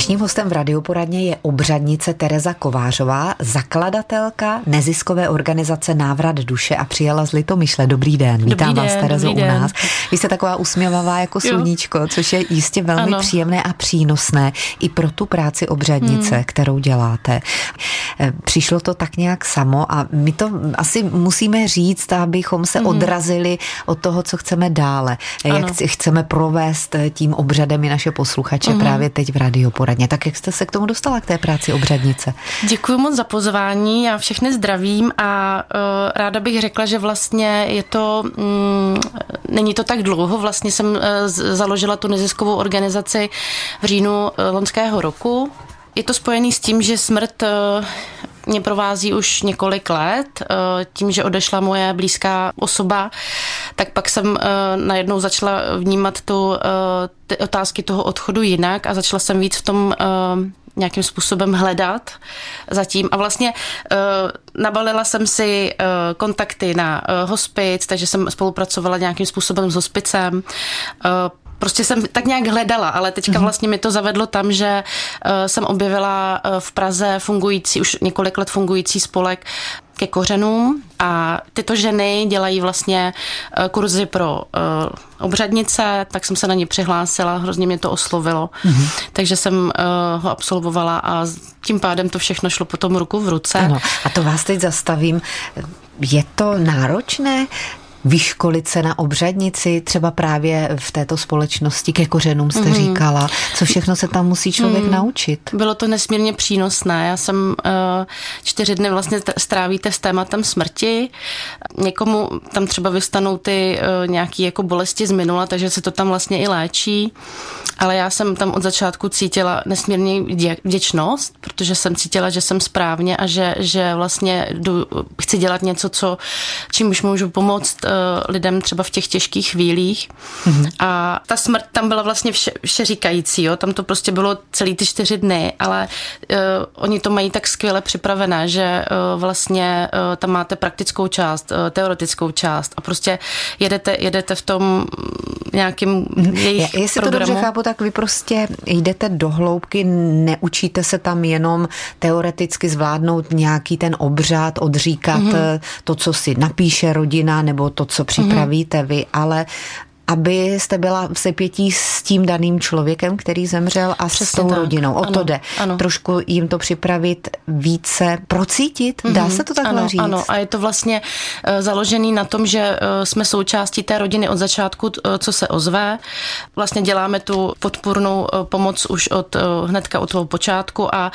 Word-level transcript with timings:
Dnešním 0.00 0.20
hostem 0.20 0.48
v 0.48 0.52
radioporadně 0.52 1.22
je 1.22 1.36
obřadnice 1.42 2.14
Tereza 2.14 2.54
Kovářová, 2.54 3.34
zakladatelka 3.38 4.60
neziskové 4.66 5.28
organizace 5.28 5.94
Návrat 5.94 6.36
duše 6.36 6.76
a 6.76 6.84
přijela 6.84 7.26
z 7.26 7.32
Litomyšle. 7.32 7.86
Dobrý 7.86 8.16
den, 8.16 8.44
vítám 8.44 8.68
dobrý 8.68 8.82
vás 8.82 8.92
den, 8.92 9.00
Terezo 9.00 9.32
u 9.32 9.40
nás. 9.40 9.72
Vy 10.10 10.16
jste 10.16 10.28
taková 10.28 10.56
usměvavá 10.56 11.18
jako 11.18 11.40
sluníčko, 11.40 11.98
jo. 11.98 12.06
což 12.08 12.32
je 12.32 12.44
jistě 12.50 12.82
velmi 12.82 13.02
ano. 13.02 13.18
příjemné 13.18 13.62
a 13.62 13.72
přínosné 13.72 14.52
i 14.80 14.88
pro 14.88 15.10
tu 15.10 15.26
práci 15.26 15.68
obřadnice, 15.68 16.34
hmm. 16.34 16.44
kterou 16.46 16.78
děláte. 16.78 17.40
Eh, 18.20 18.32
přišlo 18.44 18.80
to 18.80 18.94
tak 18.94 19.16
nějak 19.16 19.44
samo 19.44 19.92
a 19.92 20.06
my 20.12 20.32
to 20.32 20.50
asi 20.74 21.02
musíme 21.02 21.68
říct, 21.68 22.12
abychom 22.12 22.66
se 22.66 22.78
hmm. 22.78 22.88
odrazili 22.88 23.58
od 23.86 23.98
toho, 23.98 24.22
co 24.22 24.36
chceme 24.36 24.70
dále. 24.70 25.18
Ano. 25.44 25.58
Jak 25.58 25.76
chceme 25.86 26.22
provést 26.22 26.96
tím 27.10 27.34
obřadem 27.34 27.84
i 27.84 27.88
naše 27.88 28.10
posluchače 28.10 28.70
hmm. 28.70 28.80
právě 28.80 29.10
teď 29.10 29.32
v 29.32 29.36
radioporadně. 29.36 29.89
Tak 30.08 30.26
jak 30.26 30.36
jste 30.36 30.52
se 30.52 30.66
k 30.66 30.70
tomu 30.70 30.86
dostala, 30.86 31.20
k 31.20 31.26
té 31.26 31.38
práci 31.38 31.72
obřadnice? 31.72 32.34
Děkuji 32.68 32.98
moc 32.98 33.16
za 33.16 33.24
pozvání, 33.24 34.04
já 34.04 34.18
všechny 34.18 34.52
zdravím 34.52 35.12
a 35.18 35.62
uh, 35.74 35.80
ráda 36.16 36.40
bych 36.40 36.60
řekla, 36.60 36.86
že 36.86 36.98
vlastně 36.98 37.66
je 37.68 37.82
to, 37.82 38.22
mm, 38.36 39.00
není 39.48 39.74
to 39.74 39.84
tak 39.84 40.02
dlouho, 40.02 40.38
vlastně 40.38 40.72
jsem 40.72 40.86
uh, 40.86 40.98
založila 41.26 41.96
tu 41.96 42.08
neziskovou 42.08 42.54
organizaci 42.54 43.30
v 43.82 43.84
říjnu 43.84 44.10
uh, 44.10 44.54
loňského 44.54 45.00
roku. 45.00 45.52
Je 45.94 46.02
to 46.02 46.14
spojený 46.14 46.52
s 46.52 46.60
tím, 46.60 46.82
že 46.82 46.98
smrt 46.98 47.42
uh, 47.42 47.84
mě 48.46 48.60
provází 48.60 49.14
už 49.14 49.42
několik 49.42 49.90
let. 49.90 50.42
Tím, 50.92 51.10
že 51.10 51.24
odešla 51.24 51.60
moje 51.60 51.92
blízká 51.92 52.52
osoba, 52.56 53.10
tak 53.76 53.92
pak 53.92 54.08
jsem 54.08 54.38
najednou 54.76 55.20
začala 55.20 55.60
vnímat 55.78 56.20
tu, 56.20 56.56
ty 57.26 57.36
otázky 57.36 57.82
toho 57.82 58.04
odchodu 58.04 58.42
jinak 58.42 58.86
a 58.86 58.94
začala 58.94 59.20
jsem 59.20 59.40
víc 59.40 59.56
v 59.56 59.62
tom 59.62 59.94
nějakým 60.76 61.02
způsobem 61.02 61.52
hledat 61.52 62.10
zatím. 62.70 63.08
A 63.12 63.16
vlastně 63.16 63.52
uh, 63.52 63.98
nabalila 64.62 65.04
jsem 65.04 65.26
si 65.26 65.74
uh, 65.80 65.86
kontakty 66.16 66.74
na 66.74 67.02
uh, 67.02 67.30
hospic, 67.30 67.86
takže 67.86 68.06
jsem 68.06 68.30
spolupracovala 68.30 68.98
nějakým 68.98 69.26
způsobem 69.26 69.70
s 69.70 69.74
hospicem. 69.74 70.34
Uh, 70.34 70.40
prostě 71.60 71.84
jsem 71.84 72.02
tak 72.12 72.24
nějak 72.24 72.46
hledala, 72.46 72.88
ale 72.88 73.12
teďka 73.12 73.32
mm-hmm. 73.32 73.40
vlastně 73.40 73.68
mi 73.68 73.78
to 73.78 73.90
zavedlo 73.90 74.26
tam, 74.26 74.52
že 74.52 74.84
uh, 74.84 75.32
jsem 75.46 75.64
objevila 75.64 76.40
uh, 76.44 76.60
v 76.60 76.72
Praze 76.72 77.18
fungující, 77.18 77.80
už 77.80 77.96
několik 78.00 78.38
let 78.38 78.50
fungující 78.50 79.00
spolek 79.00 79.46
ke 79.96 80.06
kořenům 80.06 80.82
a 80.98 81.40
tyto 81.52 81.76
ženy 81.76 82.26
dělají 82.28 82.60
vlastně 82.60 83.12
kurzy 83.70 84.06
pro 84.06 84.42
uh, 84.42 84.42
obřadnice, 85.20 86.06
tak 86.12 86.24
jsem 86.24 86.36
se 86.36 86.46
na 86.46 86.54
ně 86.54 86.66
přihlásila, 86.66 87.36
hrozně 87.36 87.66
mě 87.66 87.78
to 87.78 87.90
oslovilo, 87.90 88.50
mm-hmm. 88.64 88.88
takže 89.12 89.36
jsem 89.36 89.54
uh, 89.54 90.22
ho 90.22 90.30
absolvovala 90.30 90.98
a 90.98 91.26
tím 91.64 91.80
pádem 91.80 92.08
to 92.08 92.18
všechno 92.18 92.50
šlo 92.50 92.66
potom 92.66 92.96
ruku 92.96 93.20
v 93.20 93.28
ruce. 93.28 93.58
Ano. 93.58 93.78
A 94.04 94.08
to 94.08 94.22
vás 94.22 94.44
teď 94.44 94.60
zastavím. 94.60 95.20
Je 96.00 96.24
to 96.34 96.58
náročné 96.58 97.46
vyškolit 98.04 98.68
se 98.68 98.82
na 98.82 98.98
obřadnici, 98.98 99.80
třeba 99.80 100.10
právě 100.10 100.76
v 100.78 100.92
této 100.92 101.16
společnosti 101.16 101.92
ke 101.92 102.06
kořenům 102.06 102.50
jste 102.50 102.60
mm-hmm. 102.60 102.74
říkala. 102.74 103.28
Co 103.54 103.64
všechno 103.64 103.96
se 103.96 104.08
tam 104.08 104.26
musí 104.26 104.52
člověk 104.52 104.84
mm. 104.84 104.90
naučit? 104.90 105.40
Bylo 105.52 105.74
to 105.74 105.86
nesmírně 105.86 106.32
přínosné. 106.32 107.08
Já 107.08 107.16
jsem 107.16 107.36
uh, 107.36 108.06
čtyři 108.44 108.74
dny 108.74 108.90
vlastně 108.90 109.20
strávíte 109.38 109.92
s 109.92 109.98
tématem 109.98 110.44
smrti. 110.44 111.08
Někomu 111.78 112.30
tam 112.52 112.66
třeba 112.66 112.90
vystanou 112.90 113.36
ty 113.36 113.80
uh, 113.80 114.10
nějaké 114.10 114.42
jako 114.42 114.62
bolesti 114.62 115.06
z 115.06 115.10
minula, 115.10 115.46
takže 115.46 115.70
se 115.70 115.82
to 115.82 115.90
tam 115.90 116.08
vlastně 116.08 116.42
i 116.42 116.48
léčí. 116.48 117.12
Ale 117.78 117.96
já 117.96 118.10
jsem 118.10 118.36
tam 118.36 118.52
od 118.52 118.62
začátku 118.62 119.08
cítila 119.08 119.62
nesmírně 119.66 120.56
vděčnost, 120.64 121.34
protože 121.40 121.74
jsem 121.74 121.96
cítila, 121.96 122.30
že 122.30 122.40
jsem 122.40 122.60
správně 122.60 123.16
a 123.16 123.26
že, 123.26 123.54
že 123.58 123.94
vlastně 123.94 124.48
jdu, 124.52 124.86
chci 125.22 125.38
dělat 125.38 125.62
něco, 125.62 125.88
co, 125.88 126.18
čím 126.72 126.90
už 126.90 127.02
můžu 127.02 127.30
pomoct 127.30 127.76
lidem 128.28 128.60
třeba 128.60 128.82
v 128.82 128.90
těch 128.90 129.06
těžkých 129.06 129.50
chvílích. 129.50 130.08
Mm-hmm. 130.44 130.70
A 130.78 131.20
ta 131.26 131.36
smrt 131.36 131.64
tam 131.72 131.88
byla 131.88 132.02
vlastně 132.02 132.32
vše, 132.32 132.52
vše 132.64 132.84
říkající, 132.84 133.42
jo? 133.42 133.56
tam 133.56 133.72
to 133.72 133.82
prostě 133.82 134.12
bylo 134.12 134.38
celý 134.52 134.74
ty 134.74 134.86
čtyři 134.86 135.18
dny, 135.18 135.52
ale 135.58 135.88
uh, 136.30 136.36
oni 136.74 137.00
to 137.00 137.10
mají 137.10 137.30
tak 137.30 137.46
skvěle 137.46 137.80
připravené, 137.80 138.48
že 138.48 138.84
uh, 139.14 139.20
vlastně 139.20 139.88
uh, 139.92 140.16
tam 140.16 140.30
máte 140.30 140.56
praktickou 140.56 141.08
část, 141.08 141.52
uh, 141.52 141.56
teoretickou 141.70 142.30
část 142.30 142.72
a 142.76 142.80
prostě 142.80 143.18
jedete, 143.58 143.96
jedete 143.98 144.34
v 144.34 144.42
tom 144.42 144.86
nějakým 145.52 146.06
jejich 146.32 146.74
Já, 146.74 146.80
Jestli 146.80 147.00
programu. 147.00 147.26
to 147.26 147.32
dobře 147.32 147.46
chápu, 147.46 147.62
tak 147.62 147.80
vy 147.80 147.90
prostě 147.90 148.48
jdete 148.66 149.08
do 149.08 149.28
hloubky, 149.28 149.84
neučíte 149.84 150.84
se 150.84 150.98
tam 150.98 151.24
jenom 151.24 151.68
teoreticky 151.98 152.68
zvládnout 152.68 153.32
nějaký 153.32 153.76
ten 153.76 153.96
obřad, 153.98 154.58
odříkat 154.58 155.20
mm-hmm. 155.20 155.60
to, 155.84 155.94
co 155.94 156.12
si 156.12 156.34
napíše 156.38 156.92
rodina, 156.92 157.42
nebo 157.42 157.70
to, 157.70 157.79
co 157.84 158.04
připravíte 158.04 158.82
vy, 158.82 159.06
ale 159.12 159.46
abyste 160.10 160.78
byla 160.78 161.08
v 161.12 161.18
sepětí 161.18 161.72
s 161.72 162.02
tím 162.02 162.26
daným 162.26 162.60
člověkem, 162.60 163.16
který 163.16 163.46
zemřel 163.46 163.94
a 163.98 164.06
Přesně 164.06 164.26
s 164.26 164.32
tou 164.32 164.48
tak. 164.48 164.58
rodinou. 164.58 164.94
O 164.94 165.02
ano, 165.02 165.12
to 165.12 165.24
jde. 165.24 165.40
Ano. 165.58 165.76
Trošku 165.76 166.20
jim 166.26 166.48
to 166.48 166.58
připravit 166.58 167.28
více, 167.48 168.18
procítit, 168.28 169.02
mm-hmm. 169.02 169.12
dá 169.12 169.30
se 169.30 169.44
to 169.44 169.54
takhle 169.54 169.80
ano, 169.80 169.88
říct? 169.88 170.00
Ano, 170.00 170.24
a 170.28 170.36
je 170.36 170.46
to 170.46 170.58
vlastně 170.58 171.00
uh, 171.00 171.62
založený 171.62 172.12
na 172.12 172.24
tom, 172.24 172.46
že 172.46 172.70
uh, 172.70 173.04
jsme 173.04 173.24
součástí 173.24 173.82
té 173.82 173.98
rodiny 173.98 174.28
od 174.28 174.36
začátku, 174.36 174.86
uh, 174.86 174.92
co 175.18 175.32
se 175.32 175.48
ozve. 175.48 175.98
Vlastně 176.56 176.82
děláme 176.82 177.20
tu 177.20 177.52
podpůrnou 177.58 178.26
pomoc 178.42 178.86
už 178.86 179.08
od 179.08 179.36
hnedka 179.66 180.00
od 180.00 180.10
toho 180.10 180.24
počátku 180.24 180.94
a 180.94 181.12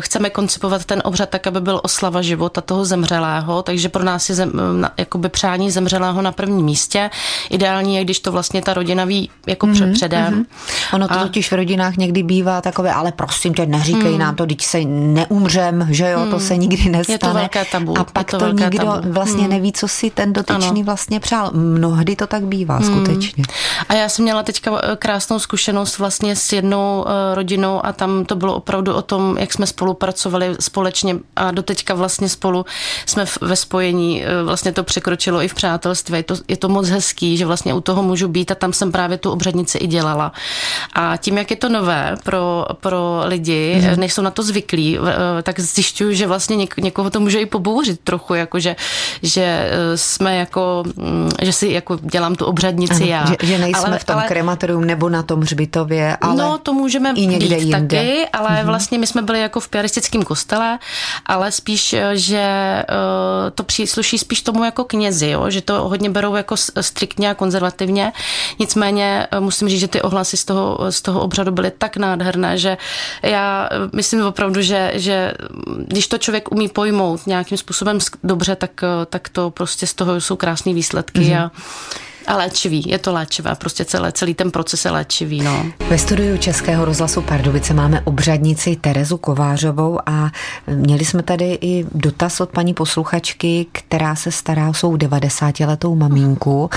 chceme 0.00 0.30
koncipovat 0.30 0.84
ten 0.84 1.02
obřad 1.04 1.28
tak, 1.28 1.46
aby 1.46 1.60
byl 1.60 1.80
oslava 1.82 2.22
života 2.22 2.60
toho 2.60 2.84
zemřelého, 2.84 3.62
takže 3.62 3.88
pro 3.88 4.04
nás 4.04 4.28
je 4.28 4.34
zem, 4.34 4.52
jakoby 4.96 5.28
přání 5.28 5.70
zemřelého 5.70 6.22
na 6.22 6.32
prvním 6.32 6.66
místě. 6.66 7.10
Ideální 7.50 7.96
je, 7.96 8.04
když 8.04 8.20
to 8.20 8.32
vlastně 8.34 8.62
ta 8.62 8.74
rodina 8.74 9.04
ví 9.04 9.30
jako 9.46 9.66
mm-hmm, 9.66 9.92
předem. 9.92 10.34
Mm-hmm. 10.34 10.94
Ono 10.94 11.08
to 11.08 11.14
a... 11.14 11.22
totiž 11.22 11.52
v 11.52 11.54
rodinách 11.54 11.96
někdy 11.96 12.22
bývá 12.22 12.60
takové, 12.60 12.92
ale 12.92 13.12
prosím 13.12 13.54
tě, 13.54 13.66
neříkej 13.66 14.12
mm. 14.12 14.18
nám 14.18 14.34
to, 14.34 14.46
teď 14.46 14.62
se 14.62 14.84
neumřem, 14.84 15.86
že 15.90 16.10
jo, 16.10 16.24
mm. 16.24 16.30
to 16.30 16.40
se 16.40 16.56
nikdy 16.56 16.88
nestane. 16.90 17.14
Je 17.14 17.18
to 17.18 17.32
velké 17.32 17.64
tabu. 17.64 17.98
A 17.98 18.04
pak 18.04 18.30
to, 18.30 18.38
to 18.38 18.50
nikdo 18.50 18.86
tabu. 18.86 19.12
vlastně 19.12 19.44
mm. 19.44 19.50
neví, 19.50 19.72
co 19.72 19.88
si 19.88 20.10
ten 20.10 20.32
dotyčný 20.32 20.80
ano. 20.80 20.82
vlastně 20.82 21.20
přál. 21.20 21.50
Mnohdy 21.54 22.16
to 22.16 22.26
tak 22.26 22.44
bývá 22.44 22.78
mm. 22.78 22.84
skutečně. 22.84 23.44
A 23.88 23.94
já 23.94 24.08
jsem 24.08 24.22
měla 24.22 24.42
teďka 24.42 24.70
eh, 24.82 24.96
krásnou 24.96 25.38
zkušenost 25.38 25.98
vlastně 25.98 26.36
s 26.36 26.52
jednou 26.52 27.04
uh, 27.06 27.34
rodinou 27.34 27.86
a 27.86 27.92
tam 27.92 28.24
to 28.24 28.36
bylo 28.36 28.54
opravdu 28.54 28.94
o 28.94 29.02
tom, 29.02 29.36
jak 29.38 29.52
jsme 29.52 29.66
spolupracovali 29.66 30.56
společně 30.60 31.16
a 31.36 31.50
doteďka 31.50 31.94
vlastně 31.94 32.28
spolu 32.28 32.66
jsme 33.06 33.24
ve 33.40 33.56
spojení, 33.56 34.22
uh, 34.22 34.46
vlastně 34.46 34.72
to 34.72 34.84
překročilo 34.84 35.42
i 35.42 35.48
v 35.48 35.54
přátelství. 35.54 36.16
Je 36.16 36.22
to, 36.22 36.34
je 36.48 36.56
to 36.56 36.68
moc 36.68 36.88
hezký, 36.88 37.36
že 37.36 37.46
vlastně 37.46 37.74
u 37.74 37.80
toho 37.80 38.02
můžu 38.14 38.28
být 38.28 38.50
a 38.50 38.54
tam 38.54 38.72
jsem 38.72 38.92
právě 38.92 39.18
tu 39.18 39.30
obřadnici 39.30 39.78
i 39.78 39.86
dělala. 39.86 40.32
A 40.94 41.16
tím, 41.16 41.38
jak 41.38 41.50
je 41.50 41.56
to 41.56 41.68
nové 41.68 42.14
pro, 42.24 42.66
pro 42.80 43.22
lidi, 43.26 43.82
mm. 43.82 44.00
než 44.00 44.14
jsou 44.14 44.22
na 44.22 44.30
to 44.30 44.42
zvyklí, 44.42 44.98
tak 45.42 45.60
zjišťuju, 45.60 46.12
že 46.14 46.26
vlastně 46.26 46.56
něk, 46.56 46.76
někoho 46.76 47.10
to 47.10 47.20
může 47.20 47.40
i 47.40 47.46
pobouřit 47.46 48.00
trochu, 48.04 48.34
jako 48.34 48.58
že, 48.58 48.76
že 49.22 49.42
e, 49.42 49.98
jsme 49.98 50.36
jako, 50.46 50.82
mm, 50.96 51.30
že 51.42 51.52
si 51.52 51.66
jako 51.68 51.98
dělám 52.02 52.34
tu 52.34 52.44
obřadnici 52.44 52.94
ano, 52.94 53.06
já. 53.06 53.26
Že, 53.26 53.36
že 53.42 53.58
nejsme 53.58 53.88
ale, 53.90 53.98
v 53.98 54.04
tom 54.04 54.16
ale, 54.16 54.28
krematorium 54.28 54.84
nebo 54.84 55.08
na 55.08 55.22
tom 55.22 55.40
hřbitově, 55.40 56.16
ale 56.20 56.36
No, 56.36 56.58
to 56.58 56.72
můžeme 56.72 57.12
i 57.16 57.26
někde 57.26 57.56
být 57.56 57.62
jinde. 57.62 57.80
taky, 57.80 58.28
ale 58.32 58.50
mm-hmm. 58.50 58.66
vlastně 58.66 58.98
my 58.98 59.06
jsme 59.06 59.22
byli 59.22 59.40
jako 59.40 59.60
v 59.60 59.68
piaristickém 59.68 60.22
kostele, 60.22 60.78
ale 61.26 61.50
spíš, 61.52 61.92
e, 61.92 62.14
že 62.14 62.46
to 63.54 63.62
přísluší 63.62 64.18
spíš 64.18 64.42
tomu 64.42 64.64
jako 64.64 64.84
knězi, 64.84 65.28
jo? 65.28 65.50
že 65.50 65.60
to 65.60 65.88
hodně 65.88 66.10
berou 66.10 66.34
jako 66.34 66.56
striktně 66.80 67.30
a 67.30 67.34
konzervativně 67.34 68.03
Nicméně 68.58 69.26
eh, 69.30 69.40
musím 69.40 69.68
říct, 69.68 69.80
že 69.80 69.88
ty 69.88 70.02
ohlasy 70.02 70.36
z 70.36 70.44
toho, 70.44 70.78
z 70.90 71.02
toho 71.02 71.20
obřadu 71.20 71.52
byly 71.52 71.70
tak 71.70 71.96
nádherné, 71.96 72.58
že 72.58 72.76
já 73.22 73.68
eh, 73.72 73.76
myslím 73.92 74.26
opravdu, 74.26 74.62
že, 74.62 74.92
že 74.94 75.32
když 75.86 76.08
to 76.08 76.18
člověk 76.18 76.52
umí 76.52 76.68
pojmout 76.68 77.26
nějakým 77.26 77.58
způsobem 77.58 77.98
dobře, 78.24 78.56
tak, 78.56 78.82
eh, 78.82 79.06
tak 79.06 79.28
to 79.28 79.50
prostě 79.50 79.86
z 79.86 79.94
toho 79.94 80.20
jsou 80.20 80.36
krásné 80.36 80.74
výsledky 80.74 81.20
mm-hmm. 81.20 81.40
a 81.40 81.50
a 82.26 82.36
léčivý, 82.36 82.82
je 82.86 82.98
to 82.98 83.12
léčivé, 83.12 83.54
prostě 83.54 83.84
celé, 83.84 84.12
celý 84.12 84.34
ten 84.34 84.50
proces 84.50 84.84
je 84.84 84.90
léčivý. 84.90 85.42
No. 85.42 85.66
Ve 85.88 85.98
studiu 85.98 86.36
Českého 86.36 86.84
rozhlasu 86.84 87.22
Pardubice 87.22 87.74
máme 87.74 88.00
obřadnici 88.00 88.76
Terezu 88.76 89.16
Kovářovou 89.16 89.98
a 90.06 90.30
měli 90.66 91.04
jsme 91.04 91.22
tady 91.22 91.58
i 91.60 91.86
dotaz 91.94 92.40
od 92.40 92.50
paní 92.50 92.74
posluchačky, 92.74 93.66
která 93.72 94.14
se 94.14 94.32
stará 94.32 94.70
o 94.70 94.74
svou 94.74 94.96
90-letou 94.96 95.94
mamínku 95.94 96.70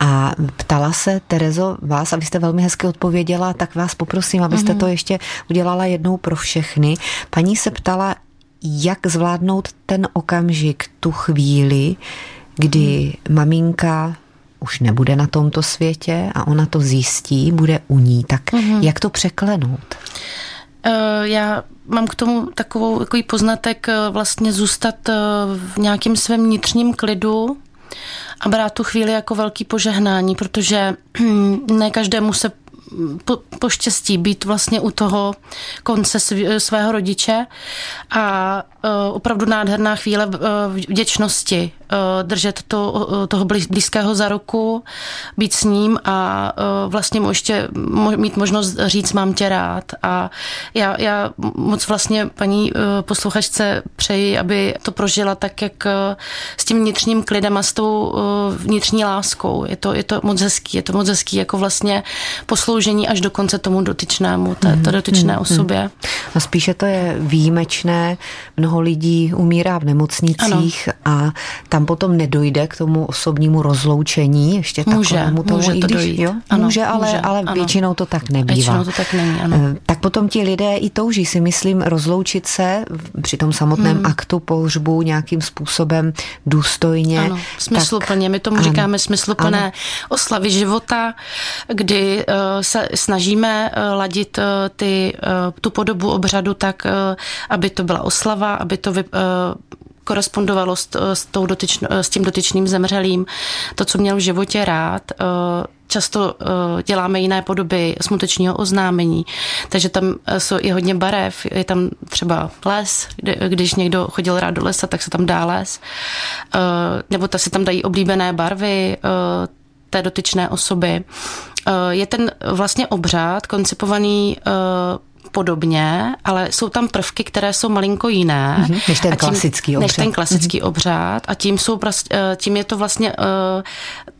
a 0.00 0.34
ptala 0.56 0.92
se 0.92 1.20
Terezo 1.28 1.76
vás, 1.82 2.12
abyste 2.12 2.38
velmi 2.38 2.62
hezky 2.62 2.86
odpověděla, 2.86 3.52
tak 3.52 3.74
vás 3.74 3.94
poprosím, 3.94 4.42
abyste 4.42 4.72
mm-hmm. 4.72 4.78
to 4.78 4.86
ještě 4.86 5.18
udělala 5.50 5.84
jednou 5.84 6.16
pro 6.16 6.36
všechny. 6.36 6.94
Paní 7.30 7.56
se 7.56 7.70
ptala, 7.70 8.16
jak 8.62 8.98
zvládnout 9.06 9.68
ten 9.86 10.08
okamžik, 10.12 10.84
tu 11.00 11.12
chvíli, 11.12 11.96
kdy 12.56 13.12
mm. 13.28 13.34
maminka 13.34 14.16
už 14.64 14.80
nebude 14.80 15.16
na 15.16 15.26
tomto 15.26 15.62
světě 15.62 16.30
a 16.34 16.46
ona 16.46 16.66
to 16.66 16.80
zjistí, 16.80 17.52
bude 17.52 17.80
u 17.88 17.98
ní. 17.98 18.24
Tak 18.24 18.52
mm-hmm. 18.52 18.82
jak 18.82 19.00
to 19.00 19.10
překlenout? 19.10 19.94
Já 21.22 21.62
mám 21.86 22.06
k 22.06 22.14
tomu 22.14 22.46
takovou, 22.54 22.98
takový 22.98 23.22
poznatek 23.22 23.86
vlastně 24.10 24.52
zůstat 24.52 24.94
v 25.56 25.76
nějakém 25.78 26.16
svém 26.16 26.44
vnitřním 26.44 26.94
klidu 26.94 27.56
a 28.40 28.48
brát 28.48 28.72
tu 28.72 28.84
chvíli 28.84 29.12
jako 29.12 29.34
velký 29.34 29.64
požehnání, 29.64 30.34
protože 30.34 30.96
ne 31.72 31.90
každému 31.90 32.32
se 32.32 32.52
po, 33.24 33.36
poštěstí 33.58 34.18
být 34.18 34.44
vlastně 34.44 34.80
u 34.80 34.90
toho 34.90 35.34
konce 35.82 36.20
svého 36.58 36.92
rodiče 36.92 37.46
a 38.10 38.62
opravdu 39.12 39.46
nádherná 39.46 39.96
chvíle 39.96 40.26
uh, 40.26 40.32
vděčnosti 40.88 41.72
Eh, 41.94 42.22
držet 42.22 42.62
to, 42.68 43.08
eh, 43.24 43.26
toho 43.26 43.44
blízkého 43.44 44.14
za 44.14 44.28
ruku, 44.28 44.84
být 45.36 45.52
s 45.52 45.64
ním 45.64 45.98
a 46.04 46.52
eh, 46.56 46.88
vlastně 46.88 47.20
mu 47.20 47.28
ještě 47.28 47.68
mít 48.16 48.36
možnost 48.36 48.76
říct 48.86 49.12
mám 49.12 49.34
tě 49.34 49.48
rád. 49.48 49.84
A 50.02 50.30
já, 50.74 51.00
já 51.00 51.30
moc 51.56 51.88
vlastně 51.88 52.26
paní 52.26 52.72
posluchačce 53.00 53.82
přeji, 53.96 54.38
aby 54.38 54.74
to 54.82 54.92
prožila 54.92 55.34
tak, 55.34 55.62
jak 55.62 55.86
s 56.56 56.64
tím 56.64 56.78
vnitřním 56.78 57.22
klidem 57.22 57.56
a 57.56 57.62
s 57.62 57.72
tou 57.72 58.14
vnitřní 58.56 59.04
láskou. 59.04 59.64
Je 59.68 59.76
to, 59.76 59.94
je 59.94 60.02
to 60.02 60.20
moc 60.22 60.40
hezký, 60.40 60.76
je 60.76 60.82
to 60.82 60.92
moc 60.92 61.08
hezký 61.08 61.36
jako 61.36 61.58
vlastně 61.58 62.02
posloužení 62.46 63.08
až 63.08 63.20
do 63.20 63.30
konce 63.30 63.58
tomu 63.58 63.82
dotyčnému, 63.82 64.54
té, 64.54 64.76
té 64.76 64.92
dotyčné 64.92 65.32
mm, 65.32 65.38
osobě. 65.38 65.90
A 66.34 66.40
spíše 66.40 66.74
to 66.74 66.86
je 66.86 67.16
výjimečné. 67.18 68.16
Mnoho 68.56 68.73
lidí 68.80 69.34
umírá 69.34 69.78
v 69.78 69.84
nemocnicích 69.84 70.88
ano. 71.04 71.28
a 71.28 71.32
tam 71.68 71.86
potom 71.86 72.16
nedojde 72.16 72.66
k 72.66 72.76
tomu 72.76 73.04
osobnímu 73.06 73.62
rozloučení, 73.62 74.56
ještě 74.56 74.84
může, 74.86 75.14
takovému 75.14 75.42
tomu, 75.42 75.56
může 75.56 75.72
i 75.72 75.80
to 75.80 75.86
když, 75.86 75.96
dojít. 75.96 76.18
Jo? 76.20 76.34
Ano, 76.50 76.64
může, 76.64 76.84
ale, 76.84 77.06
může, 77.06 77.20
ale 77.20 77.38
ano. 77.38 77.52
většinou 77.54 77.94
to 77.94 78.06
tak 78.06 78.30
nebývá. 78.30 78.54
Většinou 78.54 78.84
to 78.84 78.92
tak 78.92 79.12
není, 79.12 79.40
ano. 79.40 79.56
Eh, 79.60 79.76
tak 79.86 80.00
potom 80.00 80.28
ti 80.28 80.42
lidé 80.42 80.76
i 80.76 80.90
touží 80.90 81.26
si 81.26 81.40
myslím 81.40 81.82
rozloučit 81.82 82.46
se 82.46 82.84
při 83.22 83.36
tom 83.36 83.52
samotném 83.52 83.96
hmm. 83.96 84.06
aktu 84.06 84.40
pohřbu 84.40 85.02
nějakým 85.02 85.40
způsobem 85.40 86.12
důstojně. 86.46 87.20
Ano, 87.20 87.38
smysluplně. 87.58 88.26
Tak, 88.28 88.32
My 88.32 88.40
tomu 88.40 88.56
ano, 88.56 88.64
říkáme 88.64 88.98
smysluplné 88.98 89.62
ano. 89.62 89.72
oslavy 90.08 90.50
života, 90.50 91.14
kdy 91.68 92.26
uh, 92.26 92.34
se 92.60 92.88
snažíme 92.94 93.70
uh, 93.70 93.98
ladit 93.98 94.38
uh, 94.38 94.44
ty, 94.76 95.12
uh, 95.22 95.52
tu 95.60 95.70
podobu 95.70 96.10
obřadu 96.10 96.54
tak, 96.54 96.82
uh, 96.84 97.16
aby 97.50 97.70
to 97.70 97.84
byla 97.84 98.02
oslava, 98.02 98.54
aby 98.64 98.76
to 98.76 98.92
vy, 98.92 99.04
uh, 99.04 99.20
korespondovalo 100.04 100.76
s, 100.76 100.88
s, 101.12 101.26
tou 101.26 101.46
dotyčno, 101.46 101.88
s 101.90 102.08
tím 102.08 102.24
dotyčným 102.24 102.68
zemřelým, 102.68 103.26
to, 103.74 103.84
co 103.84 103.98
měl 103.98 104.16
v 104.16 104.18
životě 104.18 104.64
rád. 104.64 105.02
Eh, 105.12 105.24
často 105.86 106.34
eh, 106.40 106.82
děláme 106.82 107.20
jiné 107.20 107.42
podoby 107.42 107.96
smutečního 108.00 108.56
oznámení, 108.56 109.26
takže 109.68 109.88
tam 109.88 110.14
jsou 110.38 110.56
i 110.60 110.70
hodně 110.70 110.94
barev, 110.94 111.46
je 111.50 111.64
tam 111.64 111.90
třeba 112.08 112.50
les, 112.66 113.08
když 113.48 113.74
někdo 113.74 114.08
chodil 114.10 114.40
rád 114.40 114.50
do 114.50 114.64
lesa, 114.64 114.86
tak 114.86 115.02
se 115.02 115.10
tam 115.10 115.26
dá 115.26 115.44
les, 115.44 115.80
eh, 116.54 116.58
nebo 117.10 117.28
ta 117.28 117.38
se 117.38 117.50
tam 117.50 117.64
dají 117.64 117.82
oblíbené 117.82 118.32
barvy 118.32 118.96
té 119.90 120.02
dotyčné 120.02 120.48
osoby. 120.48 121.04
Je 121.90 122.06
ten 122.06 122.30
vlastně 122.50 122.86
obřád 122.86 123.46
koncipovaný 123.46 124.36
podobně, 125.32 126.14
ale 126.24 126.48
jsou 126.52 126.68
tam 126.68 126.88
prvky, 126.88 127.24
které 127.24 127.52
jsou 127.52 127.68
malinko 127.68 128.08
jiné. 128.08 128.56
Mm-hmm, 128.60 128.80
než 128.88 129.00
ten 129.00 129.10
tím, 129.10 129.18
klasický 129.18 129.76
obřád. 129.76 129.86
Než 129.86 129.96
ten 129.96 130.12
klasický 130.12 130.60
mm-hmm. 130.60 130.66
obřád 130.66 131.22
a 131.28 131.34
tím, 131.34 131.58
jsou, 131.58 131.80
eh, 132.10 132.36
tím 132.36 132.56
je 132.56 132.64
to 132.64 132.76
vlastně 132.76 133.12
eh, 133.12 133.62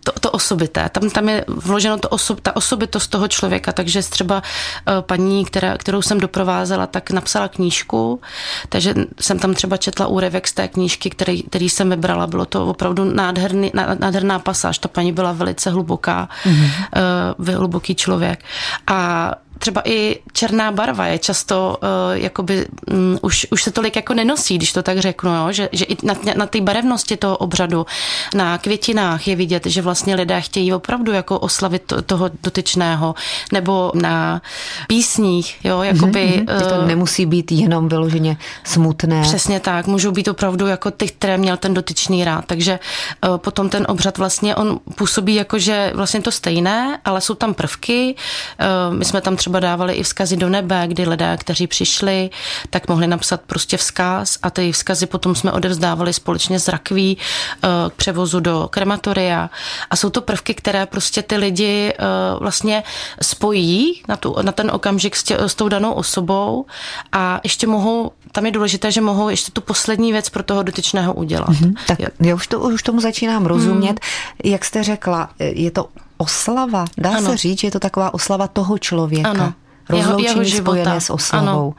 to, 0.04 0.12
to 0.20 0.30
osobité. 0.30 0.88
Tam, 0.88 1.10
tam 1.10 1.28
je 1.28 1.44
vloženo 1.48 1.98
to 1.98 2.08
osob, 2.08 2.40
ta 2.40 2.56
osobitost 2.56 3.08
toho 3.08 3.28
člověka, 3.28 3.72
takže 3.72 4.02
třeba 4.02 4.42
eh, 4.42 5.02
paní, 5.02 5.44
která, 5.44 5.78
kterou 5.78 6.02
jsem 6.02 6.20
doprovázela, 6.20 6.86
tak 6.86 7.10
napsala 7.10 7.48
knížku, 7.48 8.20
takže 8.68 8.94
jsem 9.20 9.38
tam 9.38 9.54
třeba 9.54 9.76
četla 9.76 10.06
úryvek 10.06 10.48
z 10.48 10.52
té 10.52 10.68
knížky, 10.68 11.10
který, 11.10 11.42
který 11.42 11.68
jsem 11.68 11.90
vybrala. 11.90 12.26
Bylo 12.26 12.44
to 12.44 12.66
opravdu 12.66 13.04
nádherný, 13.04 13.72
nádherná 13.98 14.38
pasáž. 14.38 14.78
Ta 14.78 14.88
paní 14.88 15.12
byla 15.12 15.32
velice 15.32 15.70
hluboká, 15.70 16.28
mm-hmm. 16.44 17.56
hluboký 17.56 17.94
člověk. 17.94 18.44
A 18.86 19.30
třeba 19.58 19.82
i 19.84 20.18
černá 20.32 20.72
barva 20.72 21.06
je 21.06 21.18
často 21.18 21.78
uh, 21.82 21.88
jakoby 22.12 22.66
um, 22.90 23.18
už, 23.22 23.46
už 23.50 23.62
se 23.62 23.70
tolik 23.70 23.96
jako 23.96 24.14
nenosí, 24.14 24.56
když 24.56 24.72
to 24.72 24.82
tak 24.82 24.98
řeknu, 24.98 25.34
jo? 25.34 25.52
že, 25.52 25.68
že 25.72 25.84
i 25.84 25.96
na, 26.06 26.14
na 26.36 26.46
té 26.46 26.60
barevnosti 26.60 27.16
toho 27.16 27.36
obřadu, 27.36 27.86
na 28.34 28.58
květinách 28.58 29.28
je 29.28 29.36
vidět, 29.36 29.66
že 29.66 29.82
vlastně 29.82 30.14
lidé 30.14 30.40
chtějí 30.40 30.72
opravdu 30.72 31.12
jako 31.12 31.38
oslavit 31.38 31.82
to, 31.86 32.02
toho 32.02 32.30
dotyčného, 32.42 33.14
nebo 33.52 33.92
na 33.94 34.42
písních, 34.88 35.64
jo, 35.64 35.82
jakoby... 35.82 36.44
Mm-hmm. 36.46 36.62
Uh, 36.62 36.68
to 36.68 36.86
nemusí 36.86 37.26
být 37.26 37.52
jenom 37.52 37.88
vyloženě 37.88 38.36
smutné. 38.64 39.22
Přesně 39.22 39.60
tak, 39.60 39.86
můžou 39.86 40.10
být 40.10 40.28
opravdu 40.28 40.66
jako 40.66 40.90
ty, 40.90 41.06
které 41.06 41.38
měl 41.38 41.56
ten 41.56 41.74
dotyčný 41.74 42.24
rád, 42.24 42.44
takže 42.46 42.78
uh, 43.28 43.36
potom 43.36 43.68
ten 43.68 43.86
obřad 43.88 44.18
vlastně 44.18 44.54
on 44.54 44.80
působí 44.94 45.34
jako, 45.34 45.58
že 45.58 45.92
vlastně 45.94 46.22
to 46.22 46.30
stejné, 46.30 46.98
ale 47.04 47.20
jsou 47.20 47.34
tam 47.34 47.54
prvky, 47.54 48.14
uh, 48.90 48.94
my 48.94 49.04
jsme 49.04 49.20
tam 49.20 49.36
třeba 49.44 49.60
dávali 49.60 49.94
i 49.94 50.02
vzkazy 50.02 50.36
do 50.36 50.48
nebe, 50.48 50.84
kdy 50.86 51.08
lidé, 51.08 51.36
kteří 51.40 51.66
přišli, 51.66 52.30
tak 52.70 52.88
mohli 52.88 53.06
napsat 53.06 53.40
prostě 53.46 53.76
vzkaz 53.76 54.38
a 54.42 54.50
ty 54.50 54.72
vzkazy 54.72 55.06
potom 55.06 55.34
jsme 55.34 55.52
odevzdávali 55.52 56.12
společně 56.12 56.60
s 56.60 56.68
rakví 56.68 57.18
eh, 57.18 57.68
k 57.90 57.92
převozu 57.92 58.40
do 58.40 58.68
krematoria. 58.72 59.50
A 59.90 59.96
jsou 59.96 60.10
to 60.10 60.20
prvky, 60.20 60.54
které 60.54 60.86
prostě 60.86 61.22
ty 61.22 61.36
lidi 61.36 61.92
eh, 61.92 62.04
vlastně 62.40 62.82
spojí 63.22 64.02
na, 64.08 64.16
tu, 64.16 64.36
na 64.42 64.52
ten 64.52 64.70
okamžik 64.70 65.16
s, 65.16 65.22
tě, 65.22 65.36
s 65.36 65.54
tou 65.54 65.68
danou 65.68 65.92
osobou 65.92 66.66
a 67.12 67.40
ještě 67.44 67.66
mohou 67.66 68.12
tam 68.32 68.46
je 68.46 68.52
důležité, 68.52 68.92
že 68.92 69.00
mohou 69.00 69.28
ještě 69.28 69.52
tu 69.52 69.60
poslední 69.60 70.12
věc 70.12 70.28
pro 70.28 70.42
toho 70.42 70.62
dotyčného 70.62 71.14
udělat. 71.14 71.48
Mm-hmm. 71.48 71.74
Tak 71.86 71.98
já 72.20 72.34
už, 72.34 72.46
to, 72.46 72.60
už 72.60 72.82
tomu 72.82 73.00
začínám 73.00 73.46
rozumět. 73.46 73.92
Mm. 73.92 74.50
Jak 74.50 74.64
jste 74.64 74.82
řekla, 74.82 75.30
je 75.38 75.70
to 75.70 75.88
oslava. 76.16 76.84
Dá 76.98 77.10
ano. 77.10 77.30
se 77.30 77.36
říct, 77.36 77.60
že 77.60 77.66
je 77.66 77.70
to 77.70 77.80
taková 77.80 78.14
oslava 78.14 78.48
toho 78.48 78.78
člověka. 78.78 79.30
Ano 79.30 79.54
rozloučení 79.88 80.24
jeho, 80.24 80.42
jeho 80.42 80.62
spojené 80.62 81.00
s 81.00 81.10
oslavou. 81.10 81.48
Ano. 81.48 81.74